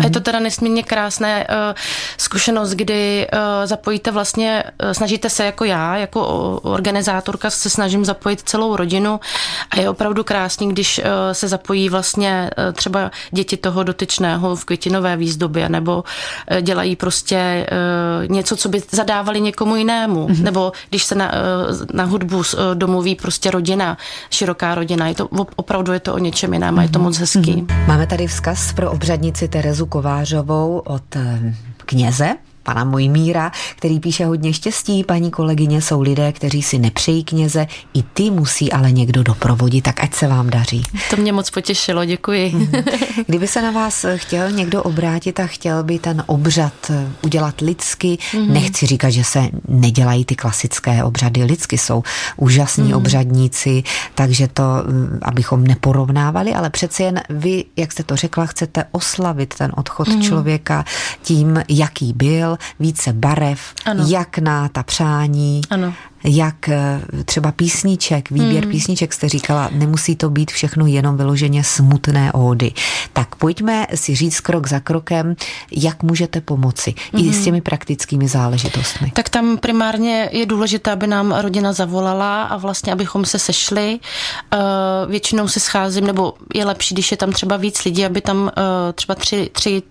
A 0.00 0.04
je 0.04 0.10
to 0.10 0.20
teda 0.20 0.40
nesmírně 0.40 0.82
krásné 0.82 1.46
uh, 1.46 1.74
zkušenost, 2.18 2.70
kdy 2.70 3.26
uh, 3.32 3.38
zapojíte 3.64 4.10
vlastně, 4.10 4.64
uh, 4.84 4.90
snažíte 4.90 5.30
se 5.30 5.44
jako 5.44 5.64
já, 5.64 5.96
jako 5.96 6.26
organizátorka 6.62 7.50
se 7.50 7.70
snažím 7.70 8.04
zapojit 8.04 8.42
celou 8.44 8.76
rodinu 8.76 9.20
a 9.70 9.80
je 9.80 9.90
opravdu 9.90 10.24
krásný, 10.24 10.68
když 10.68 10.98
uh, 10.98 11.04
se 11.32 11.48
zapojí 11.48 11.88
vlastně 11.88 12.50
uh, 12.58 12.72
třeba 12.72 13.10
děti 13.30 13.56
toho 13.56 13.82
dotyčného 13.82 14.56
v 14.56 14.64
květinové 14.64 15.16
výzdobě 15.16 15.68
nebo 15.68 16.04
uh, 16.50 16.60
dělají 16.60 16.96
prostě 16.96 17.66
uh, 18.22 18.30
něco, 18.30 18.56
co 18.56 18.68
by 18.68 18.82
zadávali 18.90 19.40
někomu 19.40 19.76
jinému. 19.76 20.26
Mm-hmm. 20.28 20.42
Nebo 20.42 20.72
když 20.90 21.04
se 21.04 21.14
na, 21.14 21.32
uh, 21.32 21.76
na 21.92 22.04
hudbu 22.04 22.36
uh, 22.36 22.44
domluví 22.74 23.14
prostě 23.14 23.50
rodina, 23.50 23.98
široká 24.30 24.74
rodina. 24.74 25.08
Je 25.08 25.14
to 25.14 25.28
opravdu 25.56 25.92
je 25.92 26.00
to 26.00 26.14
o 26.14 26.18
něčem 26.18 26.52
jiném 26.52 26.78
a 26.78 26.82
je 26.82 26.88
to 26.88 26.98
mhm. 26.98 27.06
moc 27.06 27.18
hezký. 27.18 27.38
Mm-hmm. 27.40 27.47
Máme 27.86 28.06
tady 28.06 28.26
vzkaz 28.26 28.72
pro 28.72 28.90
obřadnici 28.90 29.48
Terezu 29.48 29.86
Kovářovou 29.86 30.78
od 30.78 31.16
eh, 31.16 31.54
kněze 31.76 32.36
pana 32.68 32.84
Mojmíra, 32.84 33.52
který 33.76 34.00
píše 34.00 34.26
hodně 34.26 34.52
štěstí. 34.52 35.04
Paní 35.04 35.30
kolegyně 35.30 35.82
jsou 35.82 36.00
lidé, 36.02 36.32
kteří 36.32 36.62
si 36.62 36.78
nepřejí 36.78 37.24
kněze, 37.24 37.66
i 37.94 38.02
ty 38.02 38.30
musí 38.30 38.72
ale 38.72 38.92
někdo 38.92 39.22
doprovodit, 39.22 39.84
tak 39.84 40.00
ať 40.00 40.14
se 40.14 40.28
vám 40.28 40.50
daří. 40.50 40.82
To 41.10 41.16
mě 41.16 41.32
moc 41.32 41.50
potěšilo, 41.50 42.04
děkuji. 42.04 42.50
Mhm. 42.54 42.82
Kdyby 43.26 43.46
se 43.48 43.62
na 43.62 43.70
vás 43.70 44.04
chtěl 44.16 44.50
někdo 44.50 44.82
obrátit 44.82 45.40
a 45.40 45.46
chtěl 45.46 45.84
by 45.84 45.98
ten 45.98 46.22
obřad 46.26 46.72
udělat 47.22 47.60
lidsky, 47.60 48.18
mm-hmm. 48.32 48.52
nechci 48.52 48.86
říkat, 48.86 49.10
že 49.10 49.24
se 49.24 49.48
nedělají 49.68 50.24
ty 50.24 50.36
klasické 50.36 51.04
obřady, 51.04 51.44
lidsky 51.44 51.78
jsou 51.78 52.02
úžasní 52.36 52.92
mm-hmm. 52.92 52.96
obřadníci, 52.96 53.82
takže 54.14 54.48
to, 54.48 54.62
mm, 54.62 55.18
abychom 55.22 55.64
neporovnávali, 55.64 56.54
ale 56.54 56.70
přeci 56.70 57.02
jen 57.02 57.20
vy, 57.30 57.64
jak 57.76 57.92
jste 57.92 58.02
to 58.02 58.16
řekla, 58.16 58.46
chcete 58.46 58.84
oslavit 58.92 59.54
ten 59.54 59.72
odchod 59.76 60.08
mm-hmm. 60.08 60.22
člověka 60.22 60.84
tím, 61.22 61.62
jaký 61.68 62.12
byl, 62.12 62.57
více 62.80 63.12
barev, 63.12 63.74
ano. 63.84 64.04
jak 64.08 64.38
na 64.38 64.68
ta 64.68 64.82
přání, 64.82 65.60
ano 65.70 65.94
jak 66.24 66.68
eh, 66.68 67.00
třeba 67.24 67.52
písniček, 67.52 68.30
výběr 68.30 68.64
mm. 68.64 68.70
písniček 68.70 69.12
jste 69.12 69.28
říkala, 69.28 69.70
nemusí 69.72 70.16
to 70.16 70.30
být 70.30 70.50
všechno 70.50 70.86
jenom 70.86 71.16
vyloženě 71.16 71.64
smutné 71.64 72.32
ódy. 72.32 72.72
Tak 73.12 73.34
pojďme 73.34 73.86
si 73.94 74.14
říct 74.14 74.40
krok 74.40 74.66
za 74.66 74.80
krokem, 74.80 75.36
jak 75.72 76.02
můžete 76.02 76.40
pomoci 76.40 76.94
mm. 77.12 77.20
i 77.20 77.32
s 77.32 77.34
hmm. 77.34 77.44
těmi 77.44 77.60
praktickými 77.60 78.28
záležitostmi. 78.28 79.10
Tak 79.14 79.28
tam 79.28 79.58
primárně 79.58 80.28
je 80.32 80.46
důležité, 80.46 80.90
aby 80.90 81.06
nám 81.06 81.32
rodina 81.32 81.72
zavolala 81.72 82.42
a 82.42 82.56
vlastně, 82.56 82.92
abychom 82.92 83.24
se 83.24 83.38
sešli. 83.38 83.98
Eh, 84.52 84.58
většinou 85.06 85.48
se 85.48 85.60
scházím, 85.60 86.06
nebo 86.06 86.34
je 86.54 86.64
lepší, 86.64 86.94
když 86.94 87.10
je 87.10 87.16
tam 87.16 87.32
třeba 87.32 87.56
víc 87.56 87.84
lidí, 87.84 88.04
aby 88.04 88.20
tam 88.20 88.50
eh, 88.56 88.92
třeba 88.92 89.14
tři, 89.14 89.50
tři 89.52 89.82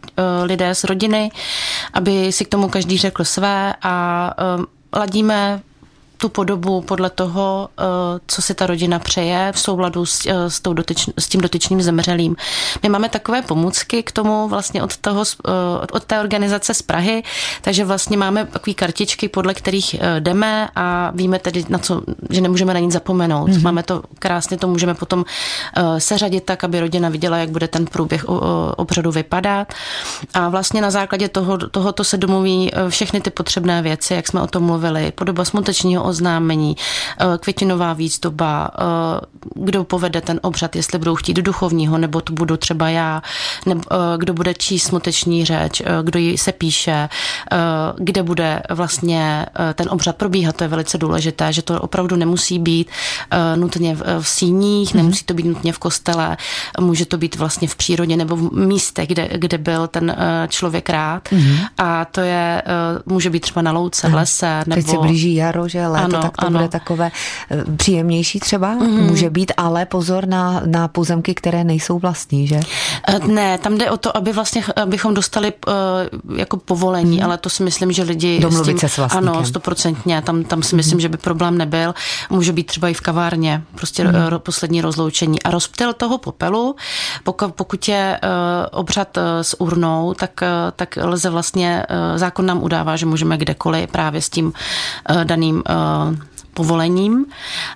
lidé 0.43 0.75
z 0.75 0.83
rodiny, 0.83 1.31
aby 1.93 2.31
si 2.31 2.45
k 2.45 2.47
tomu 2.47 2.69
každý 2.69 2.97
řekl 2.97 3.23
své 3.23 3.73
a 3.81 4.33
ladíme 4.93 5.61
tu 6.17 6.29
podobu 6.29 6.81
podle 6.81 7.09
toho, 7.09 7.69
eh, 7.79 7.83
co 8.27 8.41
si 8.41 8.53
ta 8.53 8.65
rodina 8.65 8.99
přeje 8.99 9.51
v 9.55 9.59
souladu 9.59 10.05
s, 10.05 10.25
eh, 10.25 10.49
s, 10.49 10.59
tou 10.59 10.73
dotyč, 10.73 11.09
s 11.17 11.27
tím 11.27 11.41
dotyčným 11.41 11.81
zemřelým. 11.81 12.35
My 12.83 12.89
máme 12.89 13.09
takové 13.09 13.41
pomůcky 13.41 14.03
k 14.03 14.11
tomu 14.11 14.47
vlastně 14.47 14.83
od, 14.83 14.97
toho, 14.97 15.23
eh, 15.47 15.51
od 15.91 16.03
té 16.03 16.19
organizace 16.19 16.73
z 16.73 16.81
Prahy, 16.81 17.23
takže 17.61 17.85
vlastně 17.85 18.17
máme 18.17 18.45
takové 18.45 18.73
kartičky, 18.73 19.29
podle 19.29 19.53
kterých 19.53 19.95
jdeme 20.19 20.69
a 20.75 21.11
víme 21.15 21.39
tedy, 21.39 21.65
na 21.69 21.77
co, 21.79 22.01
že 22.29 22.41
nemůžeme 22.41 22.73
na 22.73 22.79
nic 22.79 22.93
zapomenout. 22.93 23.49
Mm-hmm. 23.49 23.63
Máme 23.63 23.83
to 23.83 24.03
krásně, 24.19 24.57
to 24.57 24.67
můžeme 24.67 24.93
potom 24.93 25.25
seřadit 25.97 26.43
tak, 26.43 26.63
aby 26.63 26.79
rodina 26.79 27.09
viděla, 27.09 27.37
jak 27.37 27.49
bude 27.49 27.67
ten 27.67 27.85
průběh 27.85 28.25
obřadu 28.77 29.11
vypadat. 29.11 29.73
A 30.33 30.49
vlastně 30.49 30.81
na 30.81 30.91
základě 30.91 31.29
toho, 31.29 31.57
tohoto 31.57 32.03
se 32.03 32.17
domluví 32.17 32.71
všechny 32.89 33.21
ty 33.21 33.29
potřebné 33.29 33.81
věci, 33.81 34.13
jak 34.13 34.27
jsme 34.27 34.41
o 34.41 34.47
tom 34.47 34.63
mluvili, 34.63 35.11
podoba 35.11 35.45
smutečního 35.45 36.06
oznámení, 36.07 36.75
eh, 37.19 37.25
květinová 37.37 37.93
výzdoba, 37.93 38.69
eh, 38.73 38.81
kdo 39.55 39.83
povede 39.83 40.21
ten 40.21 40.39
obřad, 40.43 40.75
jestli 40.75 40.99
budou 40.99 41.15
chtít 41.15 41.33
do 41.33 41.41
duchovního, 41.41 41.97
nebo 41.97 42.21
to 42.21 42.33
budu 42.33 42.57
třeba 42.57 42.89
já, 42.89 43.21
nebo 43.65 43.81
eh, 43.91 44.17
kdo 44.17 44.33
bude 44.33 44.53
číst 44.53 44.83
smuteční 44.83 45.45
řeč, 45.45 45.81
kdo 46.03 46.19
ji 46.19 46.37
se 46.37 46.51
píše, 46.51 47.09
kde 47.97 48.23
bude 48.23 48.61
vlastně 48.69 49.45
ten 49.73 49.87
obřad 49.89 50.15
probíhat, 50.15 50.55
to 50.55 50.63
je 50.63 50.67
velice 50.67 50.97
důležité, 50.97 51.53
že 51.53 51.61
to 51.61 51.81
opravdu 51.81 52.15
nemusí 52.15 52.59
být 52.59 52.89
nutně 53.55 53.97
v 54.19 54.27
síních, 54.27 54.93
mhm. 54.93 55.03
nemusí 55.03 55.25
to 55.25 55.33
být 55.33 55.45
nutně 55.45 55.73
v 55.73 55.79
kostele, 55.79 56.37
může 56.79 57.05
to 57.05 57.17
být 57.17 57.35
vlastně 57.35 57.67
v 57.67 57.75
přírodě 57.75 58.17
nebo 58.17 58.35
v 58.35 58.51
místech, 58.53 59.07
kde, 59.07 59.29
kde 59.35 59.57
byl 59.57 59.87
ten 59.87 60.15
člověk 60.47 60.89
rád 60.89 61.29
mm-hmm. 61.29 61.67
a 61.77 62.05
to 62.05 62.21
je, 62.21 62.63
může 63.05 63.29
být 63.29 63.39
třeba 63.39 63.61
na 63.61 63.71
louce, 63.71 64.09
v 64.09 64.13
lese. 64.13 64.63
Nebo... 64.67 64.81
Teď 64.81 64.87
se 64.87 64.97
blíží 64.97 65.35
jaro, 65.35 65.67
že 65.67 65.87
léto, 66.01 66.15
ano, 66.15 66.21
tak 66.21 66.37
to 66.37 66.47
ano. 66.47 66.59
bude 66.59 66.69
takové 66.69 67.11
eh, 67.51 67.63
příjemnější 67.77 68.39
třeba, 68.39 68.75
mm-hmm. 68.75 69.01
může 69.01 69.29
být, 69.29 69.51
ale 69.57 69.85
pozor 69.85 70.27
na, 70.27 70.61
na 70.65 70.87
pozemky, 70.87 71.33
které 71.35 71.63
nejsou 71.63 71.99
vlastní, 71.99 72.47
že? 72.47 72.59
Eh, 73.07 73.19
ne, 73.19 73.57
tam 73.57 73.77
jde 73.77 73.91
o 73.91 73.97
to, 73.97 74.17
aby 74.17 74.31
vlastně, 74.33 74.63
abychom 74.75 75.13
dostali 75.13 75.53
uh, 75.67 76.37
jako 76.37 76.57
povolení, 76.57 77.19
mm-hmm. 77.19 77.25
ale 77.25 77.37
to 77.37 77.49
si 77.49 77.63
myslím, 77.63 77.91
že 77.91 78.03
lidi 78.03 78.39
Domluvit 78.39 78.65
s 78.65 78.67
tím, 78.67 78.89
se 78.89 78.89
s 78.89 78.97
vlastníkem. 78.97 79.29
Ano, 79.29 79.45
stoprocentně, 79.45 80.21
tam, 80.21 80.43
tam 80.43 80.63
si 80.63 80.75
myslím, 80.75 80.97
mm-hmm. 80.97 81.01
že 81.01 81.09
by 81.09 81.17
problém 81.17 81.57
nebyl. 81.57 81.93
Může 82.29 82.53
být 82.53 82.63
třeba 82.63 82.89
i 82.89 82.93
v 82.93 83.01
kavárně, 83.01 83.63
prostě 83.75 84.03
mm-hmm. 84.03 84.39
poslední 84.39 84.81
rozloučení. 84.81 85.43
A 85.43 85.51
rozptyl 85.51 85.93
toho 85.93 86.17
popelu, 86.17 86.75
pokud, 87.23 87.55
pokud 87.55 87.87
je 87.87 88.19
uh, 88.23 88.79
obřad 88.79 89.17
uh, 89.17 89.23
s 89.41 89.61
urnou, 89.61 90.13
tak, 90.13 90.41
uh, 90.41 90.47
tak 90.75 90.97
lze 91.01 91.29
vlastně, 91.29 91.83
uh, 91.89 92.17
zákon 92.17 92.45
nám 92.45 92.63
udává, 92.63 92.95
že 92.95 93.05
můžeme 93.05 93.37
kdekoliv 93.37 93.91
právě 93.91 94.21
s 94.21 94.29
tím 94.29 94.45
uh, 94.45 95.23
daným 95.23 95.63
uh, 96.09 96.36
povolením. 96.57 97.25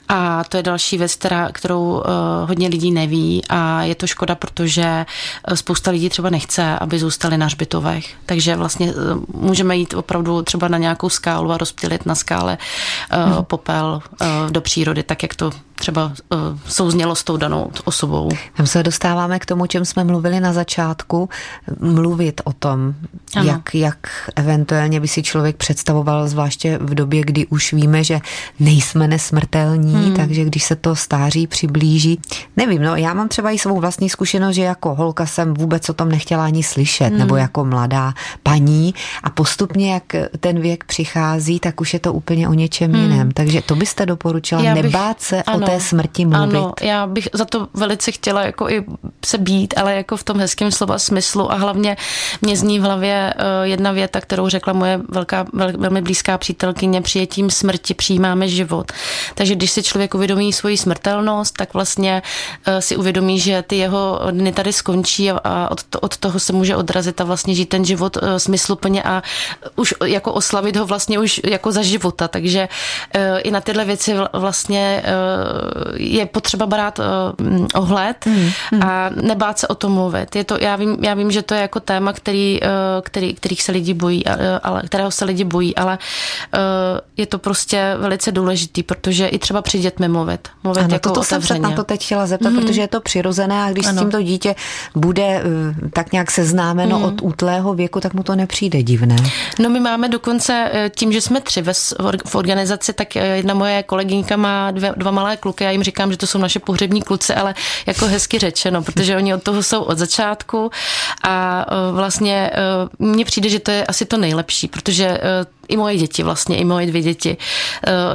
A 0.10 0.44
to 0.44 0.58
je 0.58 0.64
další 0.64 0.98
věc, 0.98 1.16
která, 1.16 1.50
kterou 1.52 1.82
uh, 1.82 2.02
hodně 2.50 2.68
lidí 2.68 2.92
neví 2.92 3.42
a 3.50 3.84
je 3.84 3.96
to 3.96 4.08
škoda, 4.08 4.36
protože 4.36 5.06
spousta 5.54 5.92
lidí 5.92 6.10
třeba 6.10 6.30
nechce, 6.30 6.80
aby 6.80 7.00
zůstali 7.00 7.38
na 7.38 7.46
hřbitovech. 7.46 8.06
Takže 8.26 8.56
vlastně 8.56 8.94
uh, 8.94 9.42
můžeme 9.42 9.78
jít 9.78 9.94
opravdu 9.94 10.42
třeba 10.42 10.68
na 10.68 10.78
nějakou 10.78 11.10
skálu 11.10 11.52
a 11.52 11.58
rozptýlit 11.58 12.06
na 12.06 12.16
skále 12.16 12.58
uh, 12.58 13.34
hmm. 13.34 13.46
popel 13.46 14.02
uh, 14.02 14.52
do 14.52 14.62
přírody, 14.62 15.04
tak 15.04 15.24
jak 15.24 15.36
to 15.36 15.52
třeba 15.82 16.06
uh, 16.06 16.40
souznělo 16.68 17.16
s 17.16 17.24
tou 17.24 17.38
danou 17.38 17.72
osobou. 17.86 18.30
Tam 18.58 18.68
se 18.68 18.84
dostáváme 18.84 19.40
k 19.40 19.46
tomu, 19.46 19.66
čem 19.66 19.86
jsme 19.86 20.04
mluvili 20.04 20.40
na 20.40 20.54
začátku, 20.54 21.30
mluvit 21.80 22.42
o 22.44 22.54
tom, 22.54 22.94
jak, 23.44 23.76
jak 23.76 24.30
eventuálně 24.36 25.00
by 25.00 25.08
si 25.08 25.24
člověk 25.24 25.56
představoval, 25.56 26.28
zvláště 26.28 26.78
v 26.82 26.96
době, 26.96 27.24
kdy 27.24 27.48
už 27.48 27.74
víme, 27.74 28.04
že 28.04 28.20
nejsme 28.60 29.08
nesmrtelní, 29.08 29.94
hmm. 29.94 30.14
takže 30.14 30.46
když 30.46 30.64
se 30.64 30.76
to 30.76 30.96
stáří 30.96 31.48
přiblíží. 31.48 32.22
Nevím, 32.58 32.82
no 32.82 32.96
já 32.96 33.14
mám 33.14 33.28
třeba 33.28 33.52
i 33.52 33.58
svou 33.58 33.80
vlastní 33.80 34.10
zkušenost, 34.10 34.56
že 34.56 34.62
jako 34.62 34.96
holka 34.96 35.26
jsem 35.26 35.54
vůbec 35.54 35.90
o 35.90 35.94
tom 35.94 36.10
nechtěla 36.10 36.46
ani 36.46 36.64
slyšet, 36.64 37.10
hmm. 37.10 37.18
nebo 37.18 37.36
jako 37.36 37.66
mladá 37.66 38.14
paní 38.44 38.94
a 39.24 39.30
postupně, 39.30 39.94
jak 39.94 40.04
ten 40.40 40.60
věk 40.60 40.84
přichází, 40.84 41.60
tak 41.60 41.82
už 41.82 41.94
je 41.94 42.00
to 42.00 42.14
úplně 42.14 42.50
o 42.50 42.54
něčem 42.54 42.94
hmm. 42.94 43.02
jiném. 43.02 43.32
Takže 43.32 43.62
to 43.62 43.76
byste 43.76 44.06
doporučila, 44.06 44.62
já 44.62 44.74
bych, 44.74 44.84
nebát 44.84 45.22
se 45.22 45.44
ano, 45.44 45.68
o 45.68 45.70
té 45.74 45.80
smrti 45.80 46.26
mluvit. 46.26 46.58
Ano, 46.58 46.74
já 46.82 47.08
bych 47.08 47.28
za 47.34 47.46
to 47.46 47.68
velice 47.74 48.12
chtěla 48.12 48.44
jako 48.44 48.70
i 48.70 48.84
se 49.26 49.38
být, 49.38 49.74
ale 49.78 49.96
jako 49.96 50.18
v 50.18 50.24
tom 50.24 50.40
hezkém 50.40 50.72
slova 50.72 51.00
smyslu 51.00 51.52
a 51.52 51.56
hlavně 51.56 51.98
mě 52.42 52.58
zní 52.58 52.80
v 52.80 52.84
hlavě 52.84 53.34
eh, 53.38 53.44
jedna 53.68 53.92
věta, 53.92 54.22
kterou 54.22 54.50
řekla 54.50 54.74
moje 54.74 55.00
velká, 55.10 55.46
vel, 55.54 55.72
velmi 55.78 56.02
blízká 56.02 56.38
přítelkyně, 56.38 57.02
přijetím 57.02 57.50
smrti 57.50 57.94
přijímáme 57.94 58.48
život. 58.48 58.92
Takže 59.36 59.56
když 59.56 59.72
si 59.72 59.84
člověk 59.84 60.16
uvědomí 60.16 60.54
svoji 60.54 60.78
smrtelnost, 60.78 61.58
tak 61.58 61.74
vlastně 61.74 62.22
eh, 62.66 62.82
si 62.82 62.98
uvědomí, 62.98 63.40
že 63.40 63.62
ty 63.62 63.78
jeho 63.78 64.20
dny 64.32 64.52
tady 64.52 64.74
skončí 64.74 65.32
a 65.32 65.72
od, 65.72 65.84
to, 65.84 66.00
od 66.00 66.18
toho 66.18 66.40
se 66.40 66.54
může 66.54 66.76
odrazit 66.76 67.22
a 67.22 67.24
vlastně 67.24 67.56
žít 67.56 67.66
ten 67.66 67.86
život 67.86 68.18
eh, 68.18 68.40
smysluplně 68.40 69.04
a 69.04 69.24
už 69.76 69.94
jako 70.06 70.34
oslavit 70.34 70.76
ho 70.76 70.86
vlastně 70.86 71.20
už 71.20 71.42
jako 71.44 71.72
za 71.72 71.82
života. 71.82 72.28
Takže 72.28 72.70
i 73.44 73.52
na 73.52 73.62
tyhle 73.62 73.86
věci 73.86 74.16
vlastně 74.34 75.04
je 75.96 76.26
potřeba 76.26 76.66
brát 76.66 77.00
ohled 77.76 78.26
hmm. 78.26 78.50
a 78.84 79.10
nebát 79.22 79.60
se 79.60 79.68
o 79.68 79.76
tom 79.76 79.92
mluvit. 79.92 80.36
Je 80.36 80.44
to, 80.44 80.58
já, 80.62 80.76
vím, 80.76 80.98
já 81.02 81.14
vím, 81.14 81.32
že 81.32 81.42
to 81.42 81.54
je 81.54 81.62
jako 81.62 81.80
téma, 81.80 82.14
který, 82.14 82.60
který, 83.04 83.34
kterých 83.34 83.64
se 83.64 83.72
lidi 83.72 83.94
bojí, 83.94 84.26
ale, 84.64 84.82
kterého 84.86 85.12
se 85.12 85.26
lidi 85.26 85.44
bojí, 85.44 85.76
ale 85.76 85.98
je 87.18 87.26
to 87.26 87.40
prostě 87.40 87.96
velice 87.98 88.32
důležitý, 88.32 88.84
protože 88.84 89.28
i 89.28 89.40
třeba 89.40 89.62
při 89.62 89.80
dětmi 89.80 90.08
mluvit. 90.08 90.48
Mluvit 90.64 90.84
ano, 90.84 90.94
jako 90.94 91.10
to 91.10 91.24
jsem 91.24 91.42
se 91.42 91.60
na 91.60 91.72
to 91.72 91.84
teď 91.84 92.06
chtěla 92.06 92.28
zeptat, 92.28 92.50
mm. 92.50 92.56
protože 92.56 92.82
je 92.82 92.88
to 92.88 93.02
přirozené 93.02 93.64
a 93.64 93.72
když 93.72 93.86
ano. 93.86 93.98
s 93.98 94.02
tím 94.02 94.12
to 94.12 94.22
dítě 94.22 94.56
bude 94.96 95.24
eh, 95.24 95.44
tak 95.94 96.12
nějak 96.12 96.32
seznámeno 96.32 97.00
mm. 97.00 97.06
od 97.06 97.22
útlého 97.22 97.74
věku, 97.74 98.00
tak 98.00 98.14
mu 98.14 98.24
to 98.24 98.36
nepřijde 98.36 98.84
divné. 98.84 99.16
No 99.60 99.70
my 99.70 99.80
máme 99.80 100.10
dokonce 100.10 100.70
eh, 100.74 100.90
tím, 100.96 101.12
že 101.12 101.22
jsme 101.22 101.42
tři 101.42 101.62
ve, 101.62 101.74
v 102.26 102.36
organizaci, 102.36 102.94
tak 102.94 103.16
eh, 103.16 103.26
jedna 103.26 103.54
moje 103.54 103.84
kolegyňka 103.84 104.38
má 104.38 104.72
dvě, 104.72 104.94
dva 104.98 105.12
malé 105.12 105.38
kluky, 105.38 105.51
já 105.62 105.72
jim 105.72 105.84
říkám, 105.84 106.12
že 106.12 106.18
to 106.18 106.28
jsou 106.28 106.38
naše 106.38 106.60
pohřební 106.60 107.02
kluci, 107.02 107.34
ale 107.34 107.56
jako 107.86 108.06
hezky 108.06 108.40
řečeno, 108.40 108.82
protože 108.84 109.18
oni 109.18 109.34
od 109.34 109.44
toho 109.44 109.64
jsou 109.64 109.82
od 109.82 109.98
začátku 109.98 110.72
a 111.24 111.66
vlastně 111.92 112.52
mně 113.00 113.26
přijde, 113.26 113.50
že 113.50 113.60
to 113.60 113.72
je 113.72 113.86
asi 113.86 114.06
to 114.06 114.18
nejlepší, 114.18 114.68
protože 114.68 115.18
i 115.68 115.78
moje 115.78 115.98
děti 115.98 116.24
vlastně, 116.24 116.58
i 116.58 116.66
moje 116.66 116.86
dvě 116.88 117.02
děti 117.02 117.38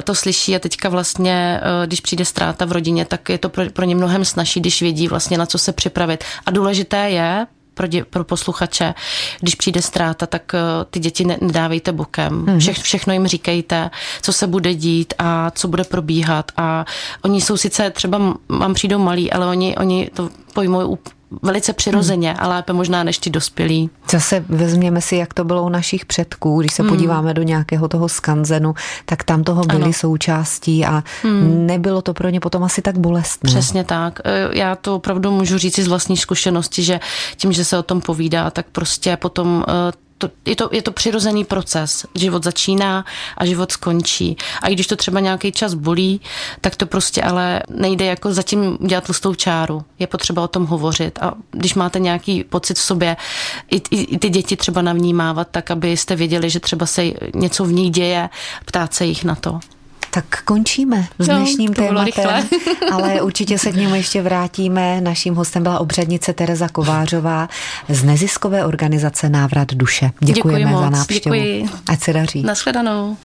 to 0.05 0.15
slyší 0.15 0.57
a 0.57 0.59
teďka 0.59 0.89
vlastně, 0.89 1.61
když 1.87 2.01
přijde 2.01 2.25
ztráta 2.25 2.65
v 2.65 2.73
rodině, 2.73 3.05
tak 3.05 3.29
je 3.29 3.39
to 3.39 3.49
pro, 3.49 3.71
pro 3.71 3.85
ně 3.85 3.95
mnohem 3.95 4.25
snažší, 4.25 4.61
když 4.61 4.83
vědí 4.83 5.09
vlastně 5.09 5.39
na 5.39 5.47
co 5.47 5.59
se 5.59 5.73
připravit. 5.73 6.25
A 6.47 6.51
důležité 6.51 7.11
je, 7.11 7.47
pro, 7.77 7.87
dě, 7.87 8.05
pro 8.05 8.25
posluchače, 8.25 8.95
když 9.41 9.55
přijde 9.55 9.83
ztráta, 9.83 10.27
tak 10.27 10.53
uh, 10.55 10.61
ty 10.91 10.99
děti 10.99 11.25
ne, 11.25 11.39
nedávejte 11.41 11.93
bokem. 11.93 12.47
Mm-hmm. 12.47 12.59
Vše, 12.59 12.73
všechno 12.73 13.13
jim 13.13 13.27
říkejte, 13.27 13.91
co 14.23 14.33
se 14.33 14.47
bude 14.47 14.75
dít 14.75 15.15
a 15.19 15.51
co 15.51 15.69
bude 15.69 15.85
probíhat. 15.85 16.53
A 16.57 16.85
oni 17.23 17.41
jsou 17.41 17.57
sice 17.57 17.91
třeba, 17.91 18.35
mám 18.49 18.75
přijdou 18.75 18.99
malí, 18.99 19.33
ale 19.33 19.47
oni, 19.47 19.77
oni 19.77 20.11
to 20.15 20.31
pojmou 20.57 20.99
velice 21.43 21.73
přirozeně 21.73 22.31
hmm. 22.31 22.41
a 22.41 22.49
lépe 22.49 22.73
možná 22.73 23.05
než 23.05 23.19
ti 23.19 23.31
dospělí. 23.31 23.91
Zase 24.11 24.45
vezměme 24.49 25.01
si, 25.01 25.17
jak 25.17 25.35
to 25.35 25.45
bylo 25.45 25.63
u 25.63 25.69
našich 25.69 26.07
předků, 26.07 26.61
když 26.61 26.73
se 26.75 26.83
hmm. 26.83 26.91
podíváme 26.91 27.35
do 27.35 27.43
nějakého 27.43 27.89
toho 27.89 28.09
skanzenu, 28.09 28.75
tak 29.05 29.25
tam 29.25 29.45
toho 29.45 29.63
byly 29.65 29.83
ano. 29.83 29.93
součástí 29.93 30.85
a 30.85 31.05
hmm. 31.23 31.67
nebylo 31.67 32.03
to 32.03 32.15
pro 32.15 32.29
ně 32.29 32.41
potom 32.41 32.65
asi 32.65 32.83
tak 32.83 32.99
bolestné. 32.99 33.49
Přesně 33.49 33.85
tak. 33.85 34.21
E, 34.25 34.59
já 34.59 34.77
to 34.77 34.97
opravdu 34.97 35.31
můžu 35.31 35.59
říct 35.59 35.79
z 35.79 35.89
vlastní 35.89 36.17
zkušenosti, 36.17 36.83
že 36.83 37.01
tím, 37.37 37.53
že 37.53 37.65
se 37.65 37.79
o 37.79 37.83
tom 37.83 38.01
povídá, 38.01 38.51
tak 38.51 38.67
prostě 38.73 39.17
potom 39.17 39.65
e, 39.69 40.06
to, 40.19 40.31
je, 40.47 40.57
to, 40.57 40.69
je 40.73 40.83
to 40.83 40.93
přirozený 40.93 41.45
proces. 41.45 42.07
Život 42.15 42.45
začíná 42.45 43.05
a 43.37 43.47
život 43.47 43.73
skončí. 43.73 44.37
A 44.63 44.69
i 44.69 44.75
když 44.75 44.87
to 44.87 44.97
třeba 44.97 45.21
nějaký 45.21 45.53
čas 45.53 45.75
bolí, 45.75 46.21
tak 46.61 46.77
to 46.77 46.87
prostě 46.87 47.23
ale 47.23 47.63
nejde 47.69 48.05
jako 48.05 48.33
zatím 48.33 48.79
dělat 48.87 49.05
tlustou 49.05 49.35
čáru. 49.35 49.85
Je 49.99 50.07
potřeba 50.07 50.43
o 50.43 50.49
tom 50.49 50.67
hovořit. 50.67 51.19
A 51.23 51.35
když 51.51 51.75
máte 51.75 51.99
nějaký 51.99 52.45
pocit 52.45 52.79
v 52.79 52.83
sobě, 52.83 53.17
i, 53.71 53.77
i, 53.77 54.03
i 54.03 54.19
ty 54.19 54.29
děti 54.29 54.57
třeba 54.57 54.83
navnímávat, 54.83 55.49
tak 55.51 55.71
abyste 55.71 56.17
věděli, 56.17 56.51
že 56.51 56.61
třeba 56.61 56.87
se 56.87 57.03
něco 57.35 57.65
v 57.65 57.73
nich 57.73 57.91
děje, 57.91 58.29
ptát 58.65 58.95
se 58.95 59.05
jich 59.05 59.25
na 59.25 59.35
to. 59.35 59.61
Tak 60.17 60.43
končíme 60.45 61.07
s 61.19 61.29
no, 61.29 61.37
dnešním 61.37 61.71
no, 61.71 61.75
tématem, 61.75 62.49
ale 62.93 63.23
určitě 63.23 63.59
se 63.59 63.73
k 63.73 63.77
němu 63.77 63.95
ještě 63.95 64.23
vrátíme. 64.23 65.01
Naším 65.01 65.35
hostem 65.35 65.63
byla 65.63 65.79
obřadnice 65.79 66.33
Tereza 66.33 66.69
Kovářová 66.69 67.49
z 67.89 68.05
neziskové 68.05 68.65
organizace 68.65 69.29
Návrat 69.29 69.75
duše. 69.75 70.11
Děkujeme 70.21 70.61
Děkuji 70.61 70.81
za 70.81 70.91
návštěvu. 70.91 71.35
Děkuji. 71.35 71.67
Ať 71.89 72.03
se 72.03 72.13
daří. 72.13 72.43
Naschledanou. 72.43 73.15